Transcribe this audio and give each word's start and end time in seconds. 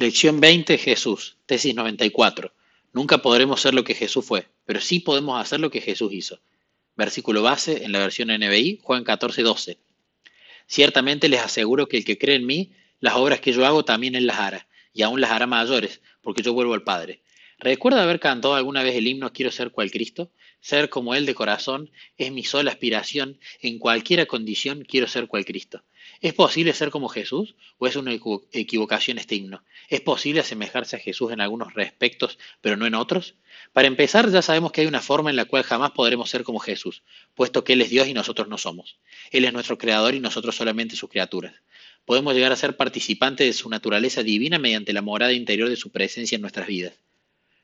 Lección 0.00 0.38
20, 0.38 0.78
Jesús, 0.78 1.38
tesis 1.44 1.74
94. 1.74 2.54
Nunca 2.92 3.18
podremos 3.18 3.60
ser 3.60 3.74
lo 3.74 3.82
que 3.82 3.96
Jesús 3.96 4.24
fue, 4.24 4.46
pero 4.64 4.80
sí 4.80 5.00
podemos 5.00 5.40
hacer 5.40 5.58
lo 5.58 5.72
que 5.72 5.80
Jesús 5.80 6.12
hizo. 6.12 6.38
Versículo 6.96 7.42
base 7.42 7.82
en 7.82 7.90
la 7.90 7.98
versión 7.98 8.28
NBI, 8.28 8.78
Juan 8.80 9.02
14, 9.02 9.42
12. 9.42 9.78
Ciertamente 10.68 11.28
les 11.28 11.40
aseguro 11.40 11.88
que 11.88 11.96
el 11.96 12.04
que 12.04 12.16
cree 12.16 12.36
en 12.36 12.46
mí, 12.46 12.74
las 13.00 13.16
obras 13.16 13.40
que 13.40 13.52
yo 13.52 13.66
hago 13.66 13.84
también 13.84 14.14
él 14.14 14.28
las 14.28 14.38
hará, 14.38 14.68
y 14.92 15.02
aún 15.02 15.20
las 15.20 15.32
hará 15.32 15.48
mayores, 15.48 16.00
porque 16.22 16.44
yo 16.44 16.52
vuelvo 16.52 16.74
al 16.74 16.84
Padre. 16.84 17.22
¿Recuerda 17.58 18.04
haber 18.04 18.20
cantado 18.20 18.54
alguna 18.54 18.84
vez 18.84 18.94
el 18.94 19.08
himno 19.08 19.32
Quiero 19.32 19.50
ser 19.50 19.72
cual 19.72 19.90
Cristo? 19.90 20.30
Ser 20.60 20.90
como 20.90 21.16
Él 21.16 21.26
de 21.26 21.34
corazón 21.34 21.90
es 22.16 22.30
mi 22.30 22.44
sola 22.44 22.70
aspiración, 22.70 23.40
en 23.62 23.80
cualquiera 23.80 24.26
condición 24.26 24.84
quiero 24.88 25.08
ser 25.08 25.26
cual 25.26 25.44
Cristo. 25.44 25.82
¿Es 26.20 26.34
posible 26.34 26.72
ser 26.72 26.90
como 26.90 27.08
Jesús 27.08 27.54
o 27.78 27.86
es 27.86 27.96
una 27.96 28.12
equivocación 28.52 29.18
este 29.18 29.36
himno? 29.36 29.62
¿Es 29.88 30.00
posible 30.00 30.40
asemejarse 30.40 30.96
a 30.96 30.98
Jesús 30.98 31.32
en 31.32 31.40
algunos 31.40 31.74
respectos, 31.74 32.38
pero 32.60 32.76
no 32.76 32.86
en 32.86 32.94
otros? 32.94 33.34
Para 33.72 33.88
empezar, 33.88 34.30
ya 34.30 34.42
sabemos 34.42 34.72
que 34.72 34.80
hay 34.80 34.86
una 34.86 35.00
forma 35.00 35.30
en 35.30 35.36
la 35.36 35.44
cual 35.44 35.62
jamás 35.62 35.92
podremos 35.92 36.30
ser 36.30 36.42
como 36.42 36.58
Jesús, 36.58 37.02
puesto 37.34 37.64
que 37.64 37.74
Él 37.74 37.82
es 37.82 37.90
Dios 37.90 38.08
y 38.08 38.14
nosotros 38.14 38.48
no 38.48 38.58
somos. 38.58 38.98
Él 39.30 39.44
es 39.44 39.52
nuestro 39.52 39.78
creador 39.78 40.14
y 40.14 40.20
nosotros 40.20 40.56
solamente 40.56 40.96
sus 40.96 41.10
criaturas. 41.10 41.54
Podemos 42.04 42.34
llegar 42.34 42.52
a 42.52 42.56
ser 42.56 42.76
participantes 42.76 43.46
de 43.46 43.52
su 43.52 43.68
naturaleza 43.68 44.22
divina 44.22 44.58
mediante 44.58 44.92
la 44.92 45.02
morada 45.02 45.32
interior 45.32 45.68
de 45.68 45.76
su 45.76 45.90
presencia 45.90 46.36
en 46.36 46.42
nuestras 46.42 46.66
vidas. 46.66 46.94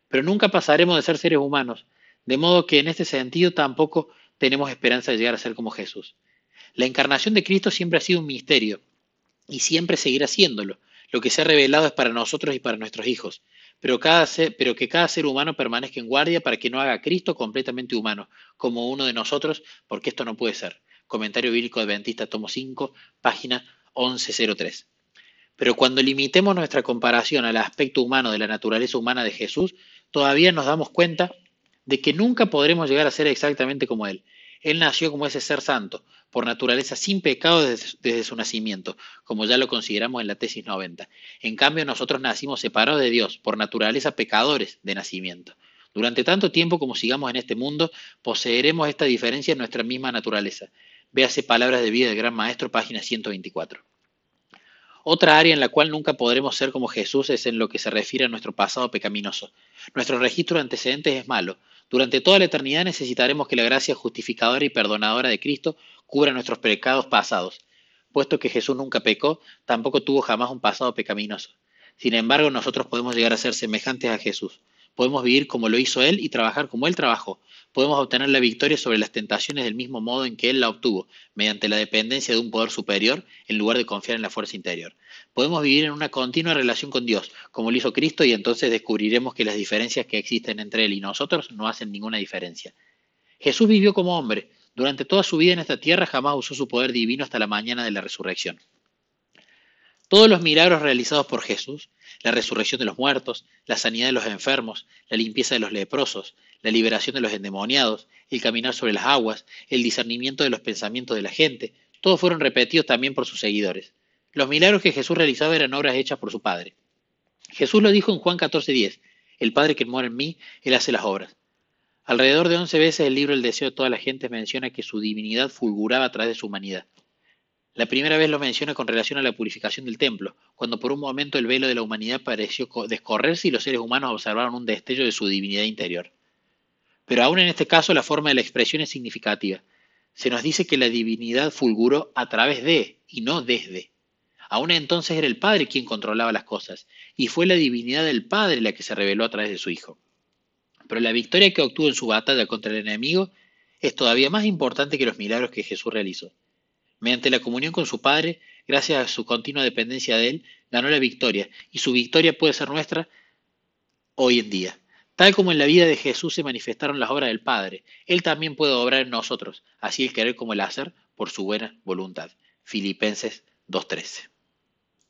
Pero 0.09 0.23
nunca 0.23 0.49
pasaremos 0.49 0.97
de 0.97 1.03
ser 1.03 1.19
seres 1.19 1.39
humanos, 1.39 1.87
de 2.27 2.37
modo 2.37 2.67
que 2.67 2.79
en 2.79 2.89
este 2.89 3.05
sentido 3.05 3.53
tampoco 3.53 4.09
tenemos 4.39 4.71
esperanza 4.71 5.13
de 5.13 5.19
llegar 5.19 5.35
a 5.35 5.39
ser 5.39 5.55
como 5.55 5.71
Jesús. 5.71 6.15
La 6.75 6.87
encarnación 6.87 7.35
de 7.35 7.45
Cristo 7.45 7.71
siempre 7.71 7.99
ha 7.99 8.03
sido 8.03 8.21
un 8.21 8.27
misterio 8.27 8.81
y 9.49 9.61
siempre 9.61 9.97
seguirá 9.97 10.27
siéndolo. 10.27 10.79
Lo 11.13 11.21
que 11.21 11.31
se 11.31 11.43
ha 11.43 11.45
revelado 11.45 11.87
es 11.87 11.93
para 11.93 12.11
nosotros 12.11 12.55
y 12.55 12.59
para 12.59 12.77
nuestros 12.77 13.07
hijos, 13.07 13.43
pero, 13.79 14.01
pero 14.59 14.75
que 14.75 14.89
cada 14.89 15.07
ser 15.07 15.27
humano 15.27 15.55
permanezca 15.55 16.01
en 16.01 16.09
guardia 16.09 16.41
para 16.41 16.57
que 16.57 16.71
no 16.71 16.81
haga 16.81 17.01
Cristo 17.01 17.37
completamente 17.37 17.95
humano, 17.95 18.29
como 18.57 18.91
uno 18.91 19.05
de 19.05 19.13
nosotros, 19.13 19.63
porque 19.87 20.11
esto 20.11 20.25
no 20.25 20.37
puede 20.37 20.55
ser. 20.55 20.81
Comentario 21.07 21.53
bíblico 21.53 21.79
adventista, 21.79 22.27
tomo 22.27 22.49
5, 22.49 22.93
página 23.21 23.65
1103. 23.95 24.89
Pero 25.55 25.75
cuando 25.77 26.03
limitemos 26.03 26.57
nuestra 26.57 26.83
comparación 26.83 27.45
al 27.45 27.59
aspecto 27.59 28.03
humano 28.03 28.33
de 28.33 28.39
la 28.39 28.49
naturaleza 28.49 28.99
humana 28.99 29.23
de 29.23 29.31
Jesús, 29.31 29.75
todavía 30.11 30.51
nos 30.51 30.67
damos 30.67 30.91
cuenta 30.91 31.33
de 31.85 32.01
que 32.01 32.13
nunca 32.13 32.47
podremos 32.47 32.91
llegar 32.91 33.07
a 33.07 33.13
ser 33.13 33.29
exactamente 33.29 33.87
como 33.87 34.07
Él. 34.07 34.25
Él 34.65 34.79
nació 34.79 35.11
como 35.11 35.27
ese 35.27 35.43
ser 35.43 35.61
santo, 35.61 36.03
por 36.31 36.47
naturaleza 36.47 36.97
sin 36.97 37.21
pecado 37.21 37.63
desde, 37.63 38.25
su 38.25 38.35
nacimiento, 38.35 38.97
como 39.23 39.45
ya 39.45 39.59
lo 39.59 39.69
consideramos 39.69 40.23
en 40.23 40.27
la 40.27 40.37
tesis 40.37 40.65
90. 40.65 41.07
En 41.43 41.55
cambio, 41.55 41.85
nosotros 41.85 42.19
nacimos 42.23 42.61
separados 42.61 43.03
de 43.03 43.11
Dios, 43.11 43.37
por 43.37 43.59
naturaleza 43.59 44.17
pecadores 44.17 44.79
de 44.83 44.95
nacimiento. 44.95 45.55
Durante 45.93 46.25
tanto 46.25 46.51
tiempo 46.51 46.79
como 46.79 46.95
sigamos 46.95 47.29
en 47.29 47.37
este 47.37 47.55
mundo, 47.55 47.93
poseeremos 48.23 48.89
esta 48.89 49.05
diferencia 49.05 49.53
en 49.53 49.59
nuestra 49.59 49.83
misma 49.83 50.11
naturaleza. 50.11 50.71
Véase 51.13 51.43
Palabras 51.43 51.83
de 51.83 51.91
Vida 51.91 52.09
del 52.09 52.17
Gran 52.17 52.35
Maestro, 52.35 52.71
página 52.71 53.03
124. 53.03 53.85
Otra 55.05 55.39
área 55.39 55.53
en 55.53 55.61
la 55.61 55.69
cual 55.69 55.91
nunca 55.91 56.15
podremos 56.15 56.57
ser 56.57 56.73
como 56.73 56.89
Jesús 56.89 57.29
es 57.29 57.45
en 57.45 57.59
lo 57.59 57.69
que 57.69 57.79
se 57.79 57.91
refiere 57.91 58.25
a 58.25 58.29
nuestro 58.29 58.53
pasado 58.53 58.91
pecaminoso. 58.91 59.53
Nuestro 59.95 60.19
registro 60.19 60.57
de 60.57 60.63
antecedentes 60.63 61.15
es 61.15 61.29
malo, 61.29 61.59
durante 61.91 62.21
toda 62.21 62.39
la 62.39 62.47
eternidad 62.47 62.85
necesitaremos 62.85 63.47
que 63.47 63.57
la 63.57 63.63
gracia 63.63 63.95
justificadora 63.95 64.65
y 64.65 64.71
perdonadora 64.71 65.29
de 65.29 65.39
Cristo 65.39 65.77
cubra 66.07 66.33
nuestros 66.33 66.59
pecados 66.59 67.07
pasados. 67.07 67.59
Puesto 68.13 68.39
que 68.39 68.49
Jesús 68.49 68.77
nunca 68.77 69.01
pecó, 69.01 69.41
tampoco 69.65 70.03
tuvo 70.03 70.21
jamás 70.21 70.51
un 70.51 70.61
pasado 70.61 70.95
pecaminoso. 70.95 71.51
Sin 71.97 72.15
embargo, 72.15 72.51
nosotros 72.51 72.87
podemos 72.87 73.15
llegar 73.15 73.33
a 73.33 73.37
ser 73.37 73.55
semejantes 73.55 74.11
a 74.11 74.19
Jesús. 74.19 74.61
Podemos 74.95 75.23
vivir 75.23 75.47
como 75.47 75.69
lo 75.69 75.79
hizo 75.79 76.03
Él 76.03 76.21
y 76.21 76.29
trabajar 76.29 76.69
como 76.69 76.87
Él 76.87 76.97
trabajó. 76.97 77.41
Podemos 77.75 77.99
obtener 77.99 78.29
la 78.29 78.39
victoria 78.39 78.77
sobre 78.77 78.99
las 78.99 79.11
tentaciones 79.11 79.65
del 79.65 79.75
mismo 79.75 80.01
modo 80.01 80.27
en 80.27 80.37
que 80.37 80.49
Él 80.49 80.61
la 80.61 80.69
obtuvo, 80.69 81.09
mediante 81.35 81.69
la 81.69 81.77
dependencia 81.77 82.33
de 82.33 82.39
un 82.39 82.53
poder 82.53 82.71
superior 82.71 83.25
en 83.49 83.59
lugar 83.59 83.77
de 83.77 83.85
confiar 83.85 84.15
en 84.15 84.23
la 84.23 84.31
fuerza 84.31 84.55
interior. 84.55 84.95
Podemos 85.33 85.61
vivir 85.61 85.87
en 85.87 85.91
una 85.91 86.09
continua 86.09 86.55
relación 86.55 86.93
con 86.93 87.05
Dios, 87.05 87.33
como 87.51 87.73
lo 87.73 87.77
hizo 87.77 87.93
Cristo, 87.93 88.23
y 88.23 88.33
entonces 88.33 88.71
descubriremos 88.71 89.35
que 89.35 89.45
las 89.45 89.57
diferencias 89.57 90.07
que 90.07 90.19
existen 90.19 90.61
entre 90.61 90.85
Él 90.85 90.93
y 90.93 91.01
nosotros 91.01 91.51
no 91.51 91.67
hacen 91.67 91.91
ninguna 91.91 92.19
diferencia. 92.19 92.73
Jesús 93.41 93.67
vivió 93.67 93.93
como 93.93 94.17
hombre. 94.17 94.51
Durante 94.77 95.05
toda 95.05 95.25
su 95.25 95.37
vida 95.37 95.55
en 95.55 95.59
esta 95.59 95.81
tierra 95.81 96.07
jamás 96.07 96.37
usó 96.37 96.55
su 96.55 96.69
poder 96.69 96.93
divino 96.93 97.25
hasta 97.25 97.41
la 97.41 97.49
mañana 97.49 97.85
de 97.85 97.91
la 97.91 98.03
resurrección. 98.03 98.61
Todos 100.09 100.29
los 100.29 100.43
milagros 100.43 100.83
realizados 100.83 101.27
por 101.27 101.43
Jesús, 101.43 101.89
la 102.23 102.31
resurrección 102.31 102.79
de 102.79 102.85
los 102.85 102.99
muertos, 102.99 103.47
la 103.67 103.77
sanidad 103.77 104.07
de 104.07 104.13
los 104.13 104.27
enfermos, 104.27 104.87
la 105.09 105.17
limpieza 105.17 105.55
de 105.55 105.61
los 105.61 105.73
leprosos, 105.73 106.35
la 106.63 106.71
liberación 106.71 107.15
de 107.15 107.21
los 107.21 107.33
endemoniados, 107.33 108.09
el 108.31 108.41
caminar 108.41 108.75
sobre 108.75 108.93
las 108.93 109.05
aguas, 109.05 109.47
el 109.69 109.83
discernimiento 109.83 110.45
de 110.45 110.51
los 110.51 110.61
pensamientos 110.61 111.17
de 111.17 111.23
la 111.23 111.31
gente, 111.31 111.75
todos 112.01 112.21
fueron 112.21 112.41
repetidos 112.41 112.87
también 112.87 113.15
por 113.15 113.25
sus 113.25 113.41
seguidores. 113.41 113.95
Los 114.33 114.49
milagros 114.49 114.83
que 114.83 114.93
Jesús 114.93 115.17
realizaba 115.17 115.57
eran 115.57 115.73
obras 115.73 115.95
hechas 115.95 116.19
por 116.19 116.31
su 116.31 116.41
Padre. 116.41 116.75
Jesús 117.49 117.83
lo 117.83 117.91
dijo 117.91 118.13
en 118.13 118.19
Juan 118.19 118.37
14:10, 118.37 119.01
el 119.39 119.53
Padre 119.53 119.75
que 119.75 119.87
muere 119.87 120.09
en 120.09 120.17
mí, 120.17 120.37
Él 120.63 120.75
hace 120.75 120.93
las 120.93 121.05
obras. 121.05 121.35
Alrededor 122.05 122.49
de 122.49 122.57
once 122.57 122.79
veces 122.79 123.07
el 123.07 123.15
libro 123.15 123.33
El 123.33 123.43
deseo 123.43 123.71
de 123.71 123.77
toda 123.77 123.89
la 123.89 123.97
gente 123.97 124.29
menciona 124.29 124.71
que 124.71 124.83
su 124.83 125.01
divinidad 125.01 125.49
fulguraba 125.49 126.05
a 126.05 126.13
través 126.13 126.35
de 126.35 126.39
su 126.39 126.47
humanidad. 126.47 126.85
La 127.75 127.87
primera 127.87 128.17
vez 128.17 128.31
lo 128.31 128.39
menciona 128.39 128.73
con 128.73 128.87
relación 128.87 129.19
a 129.19 129.23
la 129.23 129.33
purificación 129.33 129.87
del 129.87 129.99
templo, 129.99 130.37
cuando 130.55 130.79
por 130.79 130.93
un 130.93 131.01
momento 131.01 131.39
el 131.39 131.49
velo 131.49 131.67
de 131.67 131.75
la 131.75 131.83
humanidad 131.83 132.21
pareció 132.21 132.69
descorrerse 132.89 133.49
y 133.49 133.51
los 133.51 133.65
seres 133.65 133.81
humanos 133.81 134.13
observaron 134.13 134.55
un 134.55 134.65
destello 134.65 135.05
de 135.05 135.11
su 135.11 135.27
divinidad 135.27 135.65
interior. 135.65 136.13
Pero 137.05 137.25
aún 137.25 137.41
en 137.41 137.49
este 137.49 137.67
caso 137.67 137.93
la 137.93 138.05
forma 138.05 138.31
de 138.31 138.37
la 138.37 138.43
expresión 138.43 138.81
es 138.81 138.91
significativa. 138.91 139.65
Se 140.15 140.31
nos 140.31 140.45
dice 140.45 140.69
que 140.69 140.79
la 140.79 140.89
divinidad 140.89 141.51
fulguró 141.51 142.13
a 142.15 142.29
través 142.29 142.63
de 142.63 143.01
y 143.09 143.23
no 143.23 143.43
desde. 143.43 143.91
Aún 144.49 144.71
entonces 144.71 145.19
era 145.19 145.27
el 145.27 145.39
Padre 145.39 145.67
quien 145.67 145.85
controlaba 145.85 146.31
las 146.31 146.45
cosas, 146.45 146.87
y 147.17 147.27
fue 147.27 147.45
la 147.45 147.55
divinidad 147.55 148.05
del 148.05 148.25
Padre 148.25 148.61
la 148.61 148.73
que 148.73 148.85
se 148.85 148.95
reveló 148.95 149.25
a 149.25 149.31
través 149.31 149.51
de 149.51 149.59
su 149.59 149.71
Hijo. 149.71 149.99
Pero 150.87 151.01
la 151.01 151.11
victoria 151.11 151.53
que 151.53 151.63
obtuvo 151.63 151.89
en 151.89 151.95
su 151.95 152.07
batalla 152.07 152.47
contra 152.47 152.71
el 152.71 152.79
enemigo 152.79 153.33
es 153.81 153.97
todavía 153.97 154.31
más 154.31 154.45
importante 154.45 154.97
que 154.97 155.07
los 155.07 155.19
milagros 155.19 155.51
que 155.51 155.65
Jesús 155.65 155.93
realizó. 155.93 156.33
Mediante 157.05 157.29
la 157.29 157.41
comunión 157.41 157.71
con 157.71 157.85
su 157.85 158.01
Padre, 158.01 158.41
gracias 158.67 159.05
a 159.05 159.09
su 159.09 159.27
continua 159.27 159.63
dependencia 159.63 160.17
de 160.17 160.29
Él, 160.31 160.45
ganó 160.71 160.89
la 160.89 160.99
victoria, 160.99 161.51
y 161.71 161.81
su 161.81 161.93
victoria 161.93 162.33
puede 162.33 162.55
ser 162.55 162.71
nuestra 162.71 163.11
hoy 164.15 164.39
en 164.39 164.49
día. 164.49 164.79
Tal 165.15 165.35
como 165.35 165.53
en 165.53 165.59
la 165.59 165.67
vida 165.67 165.85
de 165.85 165.97
Jesús 165.97 166.33
se 166.33 166.43
manifestaron 166.43 166.99
las 166.99 167.11
obras 167.11 167.29
del 167.29 167.43
Padre, 167.43 167.85
Él 168.07 168.23
también 168.23 168.57
puede 168.57 168.73
obrar 168.73 169.03
en 169.03 169.11
nosotros, 169.11 169.65
así 169.81 170.05
el 170.05 170.15
querer 170.15 170.35
como 170.35 170.55
el 170.55 170.63
hacer, 170.63 170.95
por 171.15 171.29
su 171.29 171.45
buena 171.45 171.79
voluntad. 171.85 172.31
Filipenses 172.63 173.45
2.13. 173.69 174.34